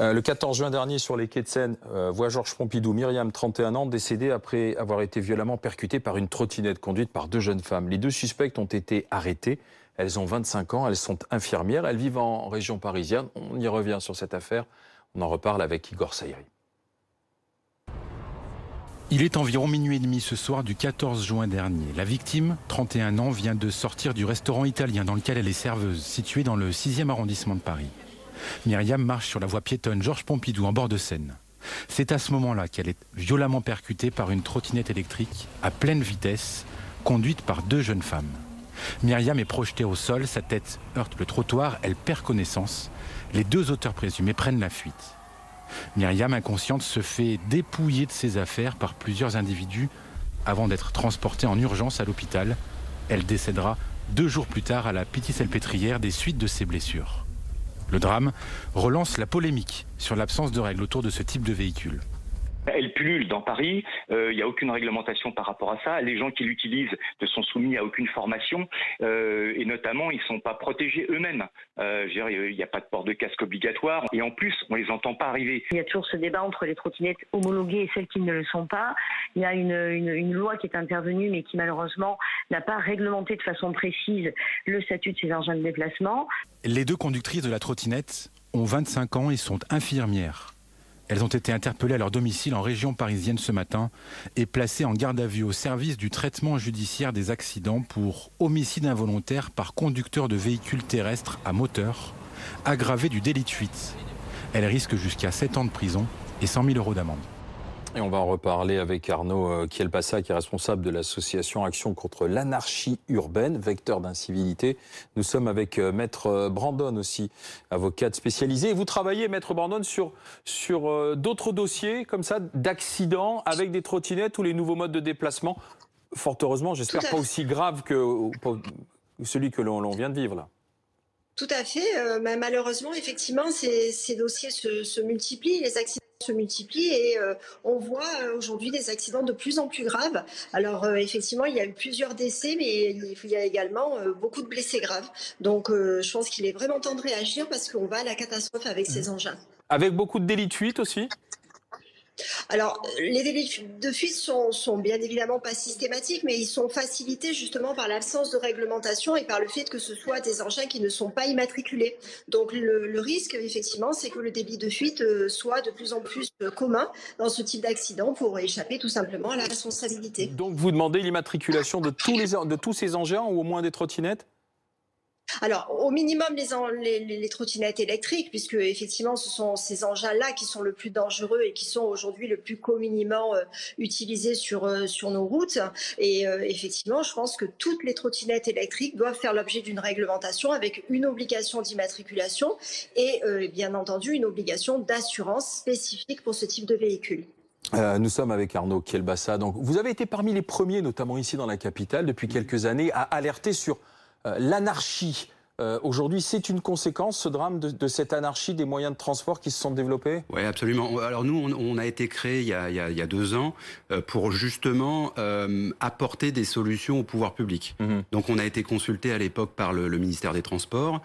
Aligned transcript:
Euh, 0.00 0.12
le 0.12 0.22
14 0.22 0.58
juin 0.58 0.70
dernier, 0.70 0.98
sur 0.98 1.16
les 1.16 1.28
quais 1.28 1.42
de 1.42 1.48
Seine, 1.48 1.76
euh, 1.92 2.10
voit 2.10 2.28
Georges 2.28 2.56
Pompidou, 2.56 2.92
Myriam, 2.92 3.30
31 3.30 3.76
ans, 3.76 3.86
décédée 3.86 4.32
après 4.32 4.74
avoir 4.76 5.02
été 5.02 5.20
violemment 5.20 5.56
percutée 5.56 6.00
par 6.00 6.16
une 6.16 6.26
trottinette 6.26 6.80
conduite 6.80 7.10
par 7.10 7.28
deux 7.28 7.38
jeunes 7.38 7.62
femmes. 7.62 7.88
Les 7.88 7.98
deux 7.98 8.10
suspects 8.10 8.58
ont 8.58 8.64
été 8.64 9.06
arrêtés. 9.12 9.60
Elles 9.96 10.18
ont 10.18 10.24
25 10.24 10.74
ans, 10.74 10.88
elles 10.88 10.96
sont 10.96 11.20
infirmières, 11.30 11.86
elles 11.86 11.96
vivent 11.96 12.18
en 12.18 12.48
région 12.48 12.78
parisienne. 12.78 13.28
On 13.36 13.60
y 13.60 13.68
revient 13.68 13.98
sur 14.00 14.16
cette 14.16 14.34
affaire. 14.34 14.64
On 15.14 15.22
en 15.22 15.28
reparle 15.28 15.62
avec 15.62 15.92
Igor 15.92 16.12
Saïri. 16.12 16.42
Il 19.12 19.22
est 19.22 19.36
environ 19.36 19.68
minuit 19.68 19.96
et 19.96 20.00
demi 20.00 20.20
ce 20.20 20.34
soir 20.34 20.64
du 20.64 20.74
14 20.74 21.24
juin 21.24 21.46
dernier. 21.46 21.86
La 21.94 22.04
victime, 22.04 22.56
31 22.66 23.18
ans, 23.20 23.30
vient 23.30 23.54
de 23.54 23.70
sortir 23.70 24.12
du 24.12 24.24
restaurant 24.24 24.64
italien 24.64 25.04
dans 25.04 25.14
lequel 25.14 25.38
elle 25.38 25.46
est 25.46 25.52
serveuse, 25.52 26.02
situé 26.02 26.42
dans 26.42 26.56
le 26.56 26.72
6e 26.72 27.10
arrondissement 27.10 27.54
de 27.54 27.60
Paris. 27.60 27.90
Myriam 28.66 29.02
marche 29.02 29.28
sur 29.28 29.40
la 29.40 29.46
voie 29.46 29.60
piétonne 29.60 30.02
Georges 30.02 30.24
Pompidou 30.24 30.66
en 30.66 30.72
bord 30.72 30.88
de 30.88 30.96
Seine. 30.96 31.36
C'est 31.88 32.12
à 32.12 32.18
ce 32.18 32.32
moment-là 32.32 32.68
qu'elle 32.68 32.88
est 32.88 32.98
violemment 33.14 33.60
percutée 33.60 34.10
par 34.10 34.30
une 34.30 34.42
trottinette 34.42 34.90
électrique 34.90 35.48
à 35.62 35.70
pleine 35.70 36.02
vitesse, 36.02 36.66
conduite 37.04 37.42
par 37.42 37.62
deux 37.62 37.82
jeunes 37.82 38.02
femmes. 38.02 38.30
Myriam 39.02 39.38
est 39.38 39.44
projetée 39.44 39.84
au 39.84 39.94
sol, 39.94 40.26
sa 40.26 40.42
tête 40.42 40.78
heurte 40.96 41.18
le 41.18 41.26
trottoir, 41.26 41.78
elle 41.82 41.96
perd 41.96 42.22
connaissance. 42.22 42.90
Les 43.32 43.44
deux 43.44 43.70
auteurs 43.70 43.94
présumés 43.94 44.34
prennent 44.34 44.60
la 44.60 44.70
fuite. 44.70 45.16
Myriam, 45.96 46.34
inconsciente, 46.34 46.82
se 46.82 47.00
fait 47.00 47.38
dépouiller 47.48 48.06
de 48.06 48.12
ses 48.12 48.36
affaires 48.36 48.76
par 48.76 48.94
plusieurs 48.94 49.36
individus 49.36 49.88
avant 50.46 50.68
d'être 50.68 50.92
transportée 50.92 51.46
en 51.46 51.58
urgence 51.58 52.00
à 52.00 52.04
l'hôpital. 52.04 52.56
Elle 53.08 53.24
décédera 53.24 53.78
deux 54.10 54.28
jours 54.28 54.46
plus 54.46 54.62
tard 54.62 54.86
à 54.86 54.92
la 54.92 55.04
Pitié-Salpêtrière 55.04 56.00
des 56.00 56.10
suites 56.10 56.38
de 56.38 56.46
ses 56.46 56.66
blessures. 56.66 57.24
Le 57.90 57.98
drame 57.98 58.32
relance 58.74 59.18
la 59.18 59.26
polémique 59.26 59.86
sur 59.98 60.16
l'absence 60.16 60.52
de 60.52 60.60
règles 60.60 60.82
autour 60.82 61.02
de 61.02 61.10
ce 61.10 61.22
type 61.22 61.42
de 61.42 61.52
véhicule. 61.52 62.00
Elle 62.66 62.92
pullule 62.92 63.28
dans 63.28 63.42
Paris, 63.42 63.84
euh, 64.10 64.32
il 64.32 64.36
n'y 64.36 64.42
a 64.42 64.48
aucune 64.48 64.70
réglementation 64.70 65.32
par 65.32 65.46
rapport 65.46 65.72
à 65.72 65.78
ça. 65.84 66.00
Les 66.00 66.18
gens 66.18 66.30
qui 66.30 66.44
l'utilisent 66.44 66.96
ne 67.20 67.26
sont 67.26 67.42
soumis 67.42 67.76
à 67.76 67.84
aucune 67.84 68.06
formation 68.08 68.68
euh, 69.02 69.52
et 69.56 69.64
notamment 69.64 70.10
ils 70.10 70.18
ne 70.18 70.24
sont 70.24 70.40
pas 70.40 70.54
protégés 70.54 71.06
eux-mêmes. 71.10 71.46
Euh, 71.78 72.06
il 72.08 72.56
n'y 72.56 72.62
a 72.62 72.66
pas 72.66 72.80
de 72.80 72.86
port 72.86 73.04
de 73.04 73.12
casque 73.12 73.42
obligatoire 73.42 74.04
et 74.12 74.22
en 74.22 74.30
plus 74.30 74.54
on 74.70 74.76
les 74.76 74.90
entend 74.90 75.14
pas 75.14 75.26
arriver. 75.26 75.64
Il 75.72 75.76
y 75.76 75.80
a 75.80 75.84
toujours 75.84 76.06
ce 76.06 76.16
débat 76.16 76.42
entre 76.42 76.64
les 76.64 76.74
trottinettes 76.74 77.18
homologuées 77.32 77.82
et 77.82 77.90
celles 77.94 78.08
qui 78.08 78.20
ne 78.20 78.32
le 78.32 78.44
sont 78.44 78.66
pas. 78.66 78.94
Il 79.36 79.42
y 79.42 79.44
a 79.44 79.52
une, 79.52 79.72
une, 79.72 80.08
une 80.08 80.32
loi 80.32 80.56
qui 80.56 80.66
est 80.66 80.76
intervenue 80.76 81.30
mais 81.30 81.42
qui 81.42 81.56
malheureusement 81.56 82.18
n'a 82.50 82.60
pas 82.60 82.76
réglementé 82.76 83.36
de 83.36 83.42
façon 83.42 83.72
précise 83.72 84.32
le 84.66 84.80
statut 84.82 85.12
de 85.12 85.18
ces 85.18 85.32
engins 85.32 85.56
de 85.56 85.62
déplacement. 85.62 86.28
Les 86.64 86.84
deux 86.84 86.96
conductrices 86.96 87.42
de 87.42 87.50
la 87.50 87.58
trottinette 87.58 88.30
ont 88.54 88.64
25 88.64 89.16
ans 89.16 89.30
et 89.30 89.36
sont 89.36 89.58
infirmières. 89.70 90.53
Elles 91.08 91.22
ont 91.22 91.28
été 91.28 91.52
interpellées 91.52 91.94
à 91.94 91.98
leur 91.98 92.10
domicile 92.10 92.54
en 92.54 92.62
région 92.62 92.94
parisienne 92.94 93.36
ce 93.36 93.52
matin 93.52 93.90
et 94.36 94.46
placées 94.46 94.86
en 94.86 94.94
garde 94.94 95.20
à 95.20 95.26
vue 95.26 95.42
au 95.42 95.52
service 95.52 95.98
du 95.98 96.08
traitement 96.08 96.56
judiciaire 96.56 97.12
des 97.12 97.30
accidents 97.30 97.82
pour 97.82 98.30
homicide 98.38 98.86
involontaire 98.86 99.50
par 99.50 99.74
conducteur 99.74 100.28
de 100.28 100.36
véhicules 100.36 100.82
terrestres 100.82 101.38
à 101.44 101.52
moteur, 101.52 102.14
aggravé 102.64 103.10
du 103.10 103.20
délit 103.20 103.44
de 103.44 103.50
fuite. 103.50 103.94
Elles 104.54 104.64
risquent 104.64 104.96
jusqu'à 104.96 105.30
7 105.30 105.58
ans 105.58 105.64
de 105.64 105.70
prison 105.70 106.06
et 106.40 106.46
100 106.46 106.64
000 106.64 106.78
euros 106.78 106.94
d'amende. 106.94 107.18
Et 107.96 108.00
on 108.00 108.10
va 108.10 108.18
en 108.18 108.26
reparler 108.26 108.78
avec 108.78 109.08
Arnaud 109.08 109.48
euh, 109.48 109.66
Kielpassa, 109.68 110.20
qui 110.20 110.32
est 110.32 110.34
responsable 110.34 110.82
de 110.82 110.90
l'association 110.90 111.64
Action 111.64 111.94
contre 111.94 112.26
l'anarchie 112.26 112.98
urbaine, 113.08 113.56
vecteur 113.56 114.00
d'incivilité. 114.00 114.76
Nous 115.14 115.22
sommes 115.22 115.46
avec 115.46 115.78
euh, 115.78 115.92
Maître 115.92 116.26
euh, 116.26 116.48
Brandon 116.48 116.96
aussi, 116.96 117.30
avocate 117.70 118.16
spécialisée. 118.16 118.70
Et 118.70 118.72
vous 118.72 118.84
travaillez, 118.84 119.28
Maître 119.28 119.54
Brandon, 119.54 119.84
sur, 119.84 120.12
sur 120.44 121.16
d'autres 121.16 121.52
dossiers 121.52 122.04
comme 122.04 122.24
ça, 122.24 122.40
d'accidents 122.54 123.44
avec 123.46 123.70
des 123.70 123.82
trottinettes 123.82 124.38
ou 124.38 124.42
les 124.42 124.54
nouveaux 124.54 124.74
modes 124.74 124.92
de 124.92 125.00
déplacement? 125.00 125.56
Fort 126.14 126.38
heureusement, 126.42 126.74
j'espère 126.74 127.08
pas 127.08 127.16
aussi 127.16 127.44
grave 127.44 127.82
que 127.82 128.30
celui 129.22 129.52
que 129.52 129.62
l'on 129.62 129.90
vient 129.90 130.10
de 130.10 130.20
vivre 130.20 130.34
là. 130.34 130.48
Tout 131.36 131.48
à 131.50 131.64
fait. 131.64 132.20
malheureusement, 132.38 132.92
effectivement, 132.92 133.50
ces, 133.50 133.90
ces 133.90 134.14
dossiers 134.14 134.50
se, 134.50 134.84
se 134.84 135.00
multiplient. 135.00 135.60
Les 135.60 135.78
accidents 135.78 136.03
se 136.20 136.32
multiplient 136.32 136.92
et 136.92 137.18
euh, 137.18 137.34
on 137.64 137.78
voit 137.78 138.08
euh, 138.22 138.36
aujourd'hui 138.36 138.70
des 138.70 138.90
accidents 138.90 139.22
de 139.22 139.32
plus 139.32 139.58
en 139.58 139.68
plus 139.68 139.84
graves. 139.84 140.24
Alors 140.52 140.84
euh, 140.84 140.94
effectivement, 140.94 141.44
il 141.44 141.54
y 141.54 141.60
a 141.60 141.64
eu 141.64 141.72
plusieurs 141.72 142.14
décès, 142.14 142.56
mais 142.58 142.90
il 142.90 143.30
y 143.30 143.36
a 143.36 143.44
également 143.44 143.96
beaucoup 144.20 144.42
de 144.42 144.48
blessés 144.48 144.80
graves. 144.80 145.08
Donc 145.40 145.70
je 145.70 146.12
pense 146.12 146.28
qu'il 146.28 146.46
est 146.46 146.52
vraiment 146.52 146.80
temps 146.80 146.94
de 146.94 147.02
réagir 147.02 147.48
parce 147.48 147.70
qu'on 147.70 147.86
va 147.86 147.98
à 147.98 148.04
la 148.04 148.14
catastrophe 148.14 148.66
avec 148.66 148.86
ces 148.86 149.08
mmh. 149.08 149.14
engins. 149.14 149.38
Avec 149.68 149.94
beaucoup 149.94 150.18
de 150.18 150.26
délits 150.26 150.46
de 150.46 150.54
fuite 150.54 150.78
aussi? 150.78 151.08
Alors, 152.48 152.80
les 152.98 153.22
délais 153.24 153.46
de 153.80 153.90
fuite 153.90 154.14
sont, 154.14 154.52
sont, 154.52 154.78
bien 154.78 155.00
évidemment 155.00 155.40
pas 155.40 155.54
systématiques, 155.54 156.22
mais 156.22 156.38
ils 156.38 156.46
sont 156.46 156.68
facilités 156.68 157.34
justement 157.34 157.74
par 157.74 157.88
l'absence 157.88 158.30
de 158.30 158.36
réglementation 158.36 159.16
et 159.16 159.24
par 159.24 159.40
le 159.40 159.48
fait 159.48 159.68
que 159.68 159.78
ce 159.78 159.94
soit 159.94 160.20
des 160.20 160.40
engins 160.40 160.66
qui 160.66 160.80
ne 160.80 160.88
sont 160.88 161.10
pas 161.10 161.26
immatriculés. 161.26 161.96
Donc, 162.28 162.52
le, 162.52 163.00
risque, 163.00 163.34
effectivement, 163.34 163.92
c'est 163.92 164.10
que 164.10 164.20
le 164.20 164.30
débit 164.30 164.58
de 164.58 164.68
fuite 164.68 165.00
euh, 165.00 165.28
soit 165.28 165.60
de 165.62 165.70
plus 165.70 165.92
en 165.92 166.00
plus 166.00 166.28
euh, 166.42 166.50
commun 166.50 166.90
dans 167.18 167.28
ce 167.28 167.42
type 167.42 167.62
d'accident 167.62 168.14
pour 168.14 168.38
échapper 168.38 168.78
tout 168.78 168.88
simplement 168.88 169.30
à 169.30 169.36
la 169.36 169.44
responsabilité. 169.44 170.26
Donc, 170.26 170.54
vous 170.54 170.70
demandez 170.70 171.00
l'immatriculation 171.00 171.80
de 171.80 171.90
tous 171.90 172.72
ces 172.72 172.94
engins 172.94 173.22
ou 173.22 173.40
au 173.40 173.42
moins 173.42 173.62
des 173.62 173.70
trottinettes? 173.70 174.26
Alors, 175.40 175.74
au 175.80 175.90
minimum, 175.90 176.26
les, 176.80 177.00
les, 177.00 177.28
trottinettes 177.28 177.80
électriques, 177.80 178.30
puisque 178.30 178.54
effectivement, 178.54 179.16
ce 179.16 179.28
sont 179.28 179.56
ces 179.56 179.84
engins-là 179.84 180.32
qui 180.32 180.44
sont 180.44 180.62
le 180.62 180.72
plus 180.72 180.90
dangereux 180.90 181.40
et 181.44 181.52
qui 181.52 181.64
sont 181.64 181.82
aujourd'hui 181.82 182.28
le 182.28 182.36
plus 182.36 182.58
communément 182.58 183.34
euh, 183.34 183.42
utilisés 183.78 184.34
sur, 184.34 184.64
euh, 184.64 184.86
sur 184.86 185.10
nos 185.10 185.24
routes. 185.24 185.58
Et 185.98 186.26
euh, 186.26 186.40
effectivement, 186.42 187.02
je 187.02 187.12
pense 187.14 187.36
que 187.36 187.46
toutes 187.46 187.82
les 187.84 187.94
trottinettes 187.94 188.48
électriques 188.48 188.96
doivent 188.96 189.18
faire 189.18 189.32
l'objet 189.32 189.62
d'une 189.62 189.78
réglementation 189.78 190.52
avec 190.52 190.84
une 190.90 191.06
obligation 191.06 191.62
d'immatriculation 191.62 192.56
et 192.96 193.22
bien 193.52 193.74
entendu 193.74 194.12
une 194.12 194.24
obligation 194.24 194.78
d'assurance 194.78 195.58
spécifique 195.58 196.22
pour 196.22 196.34
ce 196.34 196.44
type 196.46 196.66
de 196.66 196.74
véhicule. 196.74 197.26
nous 197.72 198.08
sommes 198.08 198.30
avec 198.30 198.54
Arnaud 198.54 198.80
Kielbassa. 198.80 199.38
Donc, 199.38 199.54
vous 199.58 199.78
avez 199.78 199.90
été 199.90 200.06
parmi 200.06 200.32
les 200.32 200.42
premiers, 200.42 200.82
notamment 200.82 201.18
ici 201.18 201.36
dans 201.36 201.46
la 201.46 201.56
capitale, 201.56 202.06
depuis 202.06 202.28
quelques 202.28 202.66
années, 202.66 202.90
à 202.92 203.02
alerter 203.02 203.52
sur 203.52 203.78
l'anarchie 204.24 205.28
euh, 205.60 205.78
aujourd'hui, 205.84 206.20
c'est 206.20 206.48
une 206.48 206.60
conséquence, 206.60 207.16
ce 207.16 207.28
drame, 207.28 207.60
de, 207.60 207.86
cette 207.86 208.12
anarchie 208.12 208.54
des 208.54 208.64
moyens 208.64 208.92
de 208.92 208.98
transport 208.98 209.40
qui 209.40 209.52
se 209.52 209.60
sont 209.60 209.70
développés? 209.70 210.24
Oui, 210.30 210.42
absolument. 210.42 210.98
Alors 210.98 211.22
nous, 211.22 211.54
on, 211.56 211.78
a 211.78 211.86
été 211.86 212.08
créé 212.08 212.40
il 212.40 212.48
y 212.48 212.52
a, 212.52 213.06
deux 213.06 213.34
ans 213.34 213.54
euh, 213.92 214.00
pour 214.00 214.32
justement 214.32 215.12
euh, 215.18 215.70
apporter 215.78 216.32
des 216.32 216.44
solutions 216.44 216.98
au 216.98 217.02
pouvoir 217.04 217.34
public. 217.34 217.76
Mhm. 217.78 218.02
Donc 218.10 218.30
on 218.30 218.38
a 218.38 218.44
été 218.44 218.64
consulté 218.64 219.12
à 219.12 219.18
l'époque 219.18 219.52
par 219.54 219.72
le, 219.72 219.88
ministère 219.94 220.32
des 220.32 220.42
Transports 220.42 221.00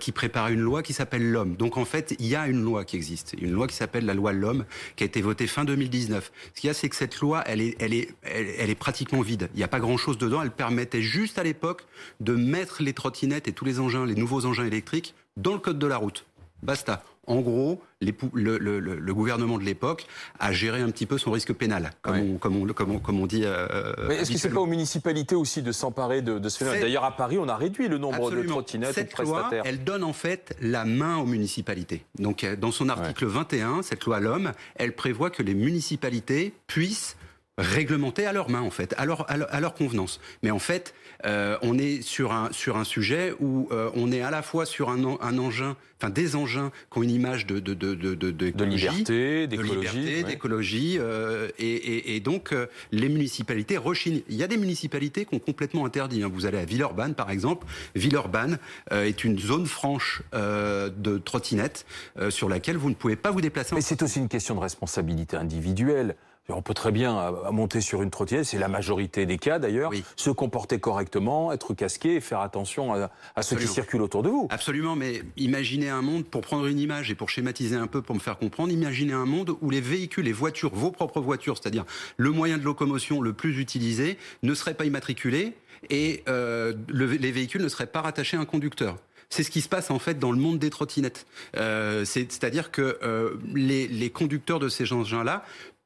qui 0.00 0.12
prépare 0.12 0.48
une 0.48 0.60
loi 0.60 0.82
qui 0.82 0.92
s'appelle 0.92 1.30
l'Homme. 1.30 1.56
Donc 1.56 1.76
en 1.78 1.84
fait, 1.84 2.14
il 2.18 2.26
y 2.26 2.36
a 2.36 2.46
une 2.46 2.62
loi 2.62 2.84
qui 2.84 2.96
existe, 2.96 3.34
une 3.40 3.52
loi 3.52 3.66
qui 3.66 3.74
s'appelle 3.74 4.04
la 4.04 4.12
loi 4.12 4.32
L'Homme, 4.32 4.64
qui 4.96 5.04
a 5.04 5.06
été 5.06 5.22
votée 5.22 5.46
fin 5.46 5.64
2019. 5.64 6.30
Ce 6.54 6.60
qu'il 6.60 6.68
y 6.68 6.70
a, 6.70 6.74
c'est 6.74 6.88
que 6.88 6.96
cette 6.96 7.18
loi, 7.20 7.42
elle 7.46 7.60
est, 7.60 7.76
elle, 7.80 7.94
est, 7.94 8.14
elle 8.22 8.68
est 8.68 8.74
pratiquement 8.74 9.22
vide. 9.22 9.48
Il 9.54 9.58
n'y 9.58 9.62
a 9.62 9.68
pas 9.68 9.80
grand-chose 9.80 10.18
dedans. 10.18 10.42
Elle 10.42 10.50
permettait 10.50 11.02
juste 11.02 11.38
à 11.38 11.42
l'époque 11.42 11.86
de 12.20 12.34
mettre 12.34 12.82
les 12.82 12.92
trottinettes 12.92 13.48
et 13.48 13.52
tous 13.52 13.64
les 13.64 13.80
engins 13.80 13.93
les 14.02 14.14
nouveaux 14.14 14.46
engins 14.46 14.64
électriques, 14.64 15.14
dans 15.36 15.52
le 15.52 15.60
code 15.60 15.78
de 15.78 15.86
la 15.86 15.96
route. 15.96 16.24
Basta. 16.62 17.02
En 17.26 17.40
gros, 17.40 17.80
le, 18.02 19.12
gouvernement 19.12 19.58
de 19.58 19.64
l'époque 19.64 20.06
a 20.38 20.52
géré 20.52 20.80
un 20.80 20.90
petit 20.90 21.06
peu 21.06 21.16
son 21.16 21.30
risque 21.30 21.52
pénal, 21.52 21.90
comme, 22.02 22.38
on, 22.44 23.26
dit. 23.26 23.42
Euh, 23.44 24.10
est-ce 24.10 24.30
que 24.30 24.38
c'est 24.38 24.50
pas 24.50 24.60
aux 24.60 24.66
municipalités 24.66 25.34
aussi 25.34 25.62
de 25.62 25.72
s'emparer 25.72 26.20
de, 26.20 26.48
ce 26.48 26.58
phénomène? 26.58 26.82
D'ailleurs, 26.82 27.04
à 27.04 27.16
Paris, 27.16 27.38
on 27.38 27.48
a 27.48 27.56
réduit 27.56 27.88
le 27.88 27.98
nombre 27.98 28.30
de 28.30 28.42
trottinettes 28.42 28.94
cette 28.94 29.08
de 29.08 29.12
prestataires. 29.12 29.62
Loi, 29.62 29.62
elle 29.64 29.84
donne 29.84 30.04
en 30.04 30.12
fait 30.12 30.54
la 30.60 30.84
main 30.84 31.16
aux 31.16 31.26
municipalités. 31.26 32.04
Donc, 32.18 32.44
euh, 32.44 32.56
dans 32.56 32.72
son 32.72 32.88
article 32.88 33.26
21, 33.26 33.82
cette 33.82 34.04
loi 34.04 34.20
L'Homme, 34.20 34.52
elle 34.76 34.94
prévoit 34.94 35.30
que 35.30 35.42
les 35.42 35.54
municipalités 35.54 36.52
puissent 36.66 37.16
réglementer 37.58 38.26
à 38.26 38.32
leur 38.32 38.50
main 38.50 38.62
en 38.62 38.70
fait, 38.70 38.94
à 38.98 39.06
leur, 39.06 39.30
à 39.30 39.60
leur, 39.60 39.74
convenance. 39.74 40.20
Mais 40.42 40.50
en 40.50 40.58
fait, 40.58 40.94
euh, 41.24 41.56
on 41.62 41.78
est 41.78 42.02
sur 42.02 42.32
un 42.32 42.52
sur 42.52 42.76
un 42.76 42.84
sujet 42.84 43.34
où 43.40 43.68
euh, 43.70 43.90
on 43.94 44.12
est 44.12 44.20
à 44.20 44.30
la 44.30 44.42
fois 44.42 44.66
sur 44.66 44.90
un, 44.90 45.18
un 45.20 45.38
engin, 45.38 45.76
enfin 46.00 46.10
des 46.10 46.36
engins 46.36 46.70
qui 46.90 46.98
ont 46.98 47.02
une 47.02 47.10
image 47.10 47.46
de 47.46 47.60
de 47.60 47.74
de 47.74 47.94
de, 47.94 48.64
liberté, 48.64 49.46
d'écologie, 49.46 50.98
euh, 50.98 51.48
et, 51.58 51.74
et, 51.74 52.16
et, 52.16 52.20
donc 52.20 52.52
euh, 52.52 52.66
les 52.92 53.08
municipalités 53.08 53.78
rechignent. 53.78 54.22
Il 54.28 54.36
y 54.36 54.42
a 54.42 54.48
des 54.48 54.58
municipalités 54.58 55.24
qui 55.24 55.34
ont 55.34 55.38
complètement 55.38 55.86
interdit. 55.86 56.22
Hein. 56.22 56.30
Vous 56.32 56.46
allez 56.46 56.58
à 56.58 56.64
Villeurbanne 56.64 57.14
par 57.14 57.30
exemple. 57.30 57.66
Villeurbanne 57.94 58.58
est 58.90 59.24
une 59.24 59.38
zone 59.38 59.66
franche 59.66 60.22
de 60.32 61.18
trottinettes 61.18 61.86
sur 62.30 62.48
laquelle 62.48 62.76
vous 62.76 62.90
ne 62.90 62.94
pouvez 62.94 63.16
pas 63.16 63.30
vous 63.30 63.40
déplacer. 63.40 63.74
Mais 63.74 63.80
c'est 63.80 64.02
aussi 64.02 64.18
une 64.18 64.28
question 64.28 64.54
de 64.54 64.60
responsabilité 64.60 65.36
individuelle. 65.36 66.16
On 66.48 66.62
peut 66.62 66.74
très 66.74 66.92
bien 66.92 67.32
monter 67.50 67.80
sur 67.80 68.02
une 68.02 68.10
trottinette, 68.10 68.44
c'est 68.44 68.58
la 68.58 68.68
majorité 68.68 69.26
des 69.26 69.38
cas 69.38 69.58
d'ailleurs, 69.58 69.92
se 70.16 70.30
comporter 70.30 70.78
correctement, 70.78 71.52
être 71.52 71.74
casqué 71.74 72.16
et 72.16 72.20
faire 72.20 72.40
attention 72.40 72.94
à, 72.94 73.10
à 73.34 73.42
ceux 73.42 73.56
qui 73.56 73.66
circulent 73.66 74.02
autour 74.02 74.22
de 74.22 74.28
vous. 74.28 74.48
Absolument, 74.50 74.96
mais 74.96 75.22
imaginez 75.36 75.88
un 75.88 76.02
monde, 76.02 76.24
pour 76.24 76.42
prendre 76.42 76.66
une 76.66 76.78
image 76.78 77.10
et 77.10 77.14
pour 77.14 77.30
schématiser 77.30 77.76
un 77.76 77.86
peu, 77.86 78.02
pour 78.02 78.14
me 78.14 78.20
faire 78.20 78.38
comprendre, 78.38 78.72
imaginez 78.72 79.12
un 79.12 79.26
monde 79.26 79.56
où 79.60 79.70
les 79.70 79.80
véhicules, 79.80 80.24
les 80.24 80.32
voitures, 80.32 80.74
vos 80.74 80.90
propres 80.90 81.20
voitures, 81.20 81.56
c'est-à-dire 81.56 81.84
le 82.16 82.30
moyen 82.30 82.58
de 82.58 82.64
locomotion 82.64 83.20
le 83.20 83.32
plus 83.32 83.58
utilisé, 83.58 84.18
ne 84.42 84.54
seraient 84.54 84.74
pas 84.74 84.84
immatriculés 84.84 85.54
et 85.90 86.22
euh, 86.28 86.72
les 86.88 87.32
véhicules 87.32 87.62
ne 87.62 87.68
seraient 87.68 87.86
pas 87.86 88.02
rattachés 88.02 88.36
à 88.36 88.40
un 88.40 88.44
conducteur. 88.44 88.96
C'est 89.30 89.42
ce 89.42 89.50
qui 89.50 89.62
se 89.62 89.68
passe 89.68 89.90
en 89.90 89.98
fait 89.98 90.18
dans 90.18 90.30
le 90.30 90.38
monde 90.38 90.58
des 90.58 90.70
trottinettes. 90.70 91.26
Euh, 91.56 92.04
C'est-à-dire 92.04 92.70
que 92.70 92.98
euh, 93.02 93.36
les, 93.54 93.88
les, 93.88 94.10
conducteurs 94.10 94.58
de 94.58 94.68
ces 94.68 94.92
engins-là 94.92 95.44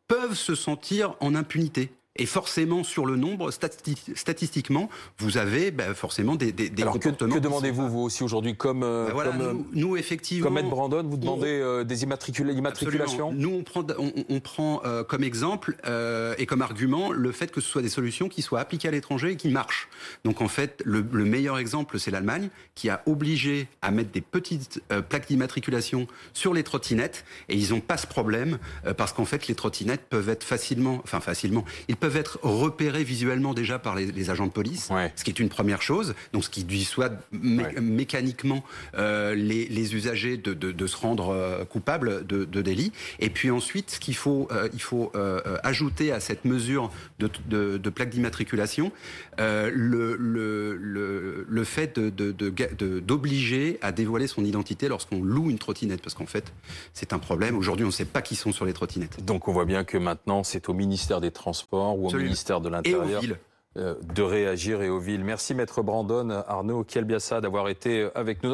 peuvent 0.08 0.34
se 0.34 0.54
sentir 0.54 1.14
en 1.20 1.34
impunité. 1.34 1.90
Et 2.20 2.26
forcément, 2.26 2.82
sur 2.82 3.06
le 3.06 3.14
nombre, 3.14 3.52
statistiquement, 3.52 4.88
vous 5.18 5.38
avez 5.38 5.70
ben, 5.70 5.94
forcément 5.94 6.34
des, 6.34 6.50
des, 6.50 6.68
des 6.68 6.82
Alors 6.82 6.98
Que, 6.98 7.10
demandez-vous, 7.10 7.88
vous 7.88 8.00
aussi, 8.00 8.24
aujourd'hui, 8.24 8.56
comme, 8.56 8.82
euh, 8.82 9.06
ben 9.06 9.12
voilà, 9.12 9.30
comme, 9.30 9.64
nous, 9.72 9.96
effectivement... 9.96 10.46
Comme 10.46 10.54
Maître 10.54 10.68
Brandon, 10.68 11.04
vous 11.04 11.16
demandez 11.16 11.46
euh, 11.46 11.84
des 11.84 12.02
immatriculations 12.02 13.32
Nous, 13.32 13.50
on 13.50 13.62
prend, 13.62 13.86
on, 13.98 14.12
on 14.28 14.40
prend 14.40 14.82
euh, 14.84 15.04
comme 15.04 15.22
exemple 15.22 15.76
et 16.38 16.46
comme 16.46 16.62
argument 16.62 17.12
le 17.12 17.30
fait 17.30 17.52
que 17.52 17.60
ce 17.60 17.68
soit 17.68 17.82
des 17.82 17.88
solutions 17.88 18.28
qui 18.28 18.42
soient 18.42 18.60
appliquées 18.60 18.88
à 18.88 18.90
l'étranger 18.90 19.32
et 19.32 19.36
qui 19.36 19.48
marchent. 19.48 19.88
Donc, 20.24 20.40
en 20.40 20.48
fait, 20.48 20.82
le, 20.84 21.04
le 21.12 21.24
meilleur 21.24 21.56
exemple, 21.58 22.00
c'est 22.00 22.10
l'Allemagne, 22.10 22.50
qui 22.74 22.90
a 22.90 23.02
obligé 23.06 23.68
à 23.80 23.92
mettre 23.92 24.10
des 24.10 24.20
petites 24.20 24.82
plaques 25.08 25.28
d'immatriculation 25.28 26.08
sur 26.32 26.52
les 26.52 26.64
trottinettes, 26.64 27.24
et 27.48 27.56
ils 27.56 27.70
n'ont 27.70 27.80
pas 27.80 27.96
ce 27.96 28.08
problème, 28.08 28.58
parce 28.96 29.12
qu'en 29.12 29.24
fait, 29.24 29.46
les 29.46 29.54
trottinettes 29.54 30.08
peuvent 30.10 30.28
être 30.28 30.44
facilement... 30.44 31.00
Enfin, 31.04 31.20
facilement... 31.20 31.64
Ils 31.88 31.96
peuvent 31.96 32.07
peuvent 32.08 32.16
être 32.16 32.38
repérés 32.42 33.04
visuellement 33.04 33.52
déjà 33.52 33.78
par 33.78 33.94
les, 33.94 34.30
agents 34.30 34.46
de 34.46 34.52
police, 34.52 34.88
ce 35.14 35.24
qui 35.24 35.30
est 35.30 35.40
une 35.40 35.50
première 35.50 35.82
chose. 35.82 36.14
Donc, 36.32 36.42
ce 36.42 36.48
qui 36.48 36.64
dissuade 36.64 37.18
mécaniquement 37.32 38.64
euh, 38.96 39.34
les, 39.34 39.94
usagers 39.94 40.38
de, 40.38 40.86
se 40.86 40.96
rendre 40.96 41.28
euh, 41.28 41.66
coupables 41.66 42.26
de, 42.26 42.62
délit. 42.62 42.92
Et 43.18 43.28
puis 43.28 43.50
ensuite, 43.50 43.90
ce 43.90 44.00
qu'il 44.00 44.16
faut, 44.16 44.48
euh, 44.52 44.70
il 44.72 44.80
faut 44.80 45.12
ajouter 45.62 46.10
à 46.10 46.20
cette 46.20 46.46
mesure 46.46 46.90
de, 47.18 47.90
plaque 47.90 48.08
d'immatriculation, 48.08 48.90
le, 49.36 50.16
le, 50.16 51.44
le, 51.46 51.64
fait 51.64 51.98
d'obliger 51.98 53.78
à 53.82 53.92
dévoiler 53.92 54.28
son 54.28 54.46
identité 54.46 54.88
lorsqu'on 54.88 55.22
loue 55.22 55.50
une 55.50 55.58
trottinette, 55.58 56.00
parce 56.00 56.14
qu'en 56.14 56.26
fait, 56.26 56.54
c'est 56.94 57.12
un 57.12 57.18
problème. 57.18 57.54
Aujourd'hui, 57.58 57.84
on 57.84 57.88
ne 57.88 57.92
sait 57.92 58.06
pas 58.06 58.22
qui 58.22 58.34
sont 58.34 58.52
sur 58.52 58.64
les 58.64 58.72
trottinettes. 58.72 59.22
Donc, 59.26 59.46
on 59.46 59.52
voit 59.52 59.66
bien 59.66 59.84
que 59.84 59.98
maintenant, 59.98 60.42
c'est 60.42 60.70
au 60.70 60.72
ministère 60.72 61.20
des 61.20 61.30
Transports 61.30 61.97
ou 61.98 62.08
au 62.08 62.16
ministère 62.16 62.60
de 62.60 62.68
l'Intérieur 62.68 63.22
euh, 63.76 63.94
de 64.14 64.22
réagir 64.22 64.82
et 64.82 64.88
aux 64.88 64.98
villes. 64.98 65.24
Merci 65.24 65.54
Maître 65.54 65.82
Brandon, 65.82 66.30
Arnaud 66.48 66.84
Kielbiassa 66.84 67.40
d'avoir 67.40 67.68
été 67.68 68.08
avec 68.14 68.42
nous. 68.42 68.46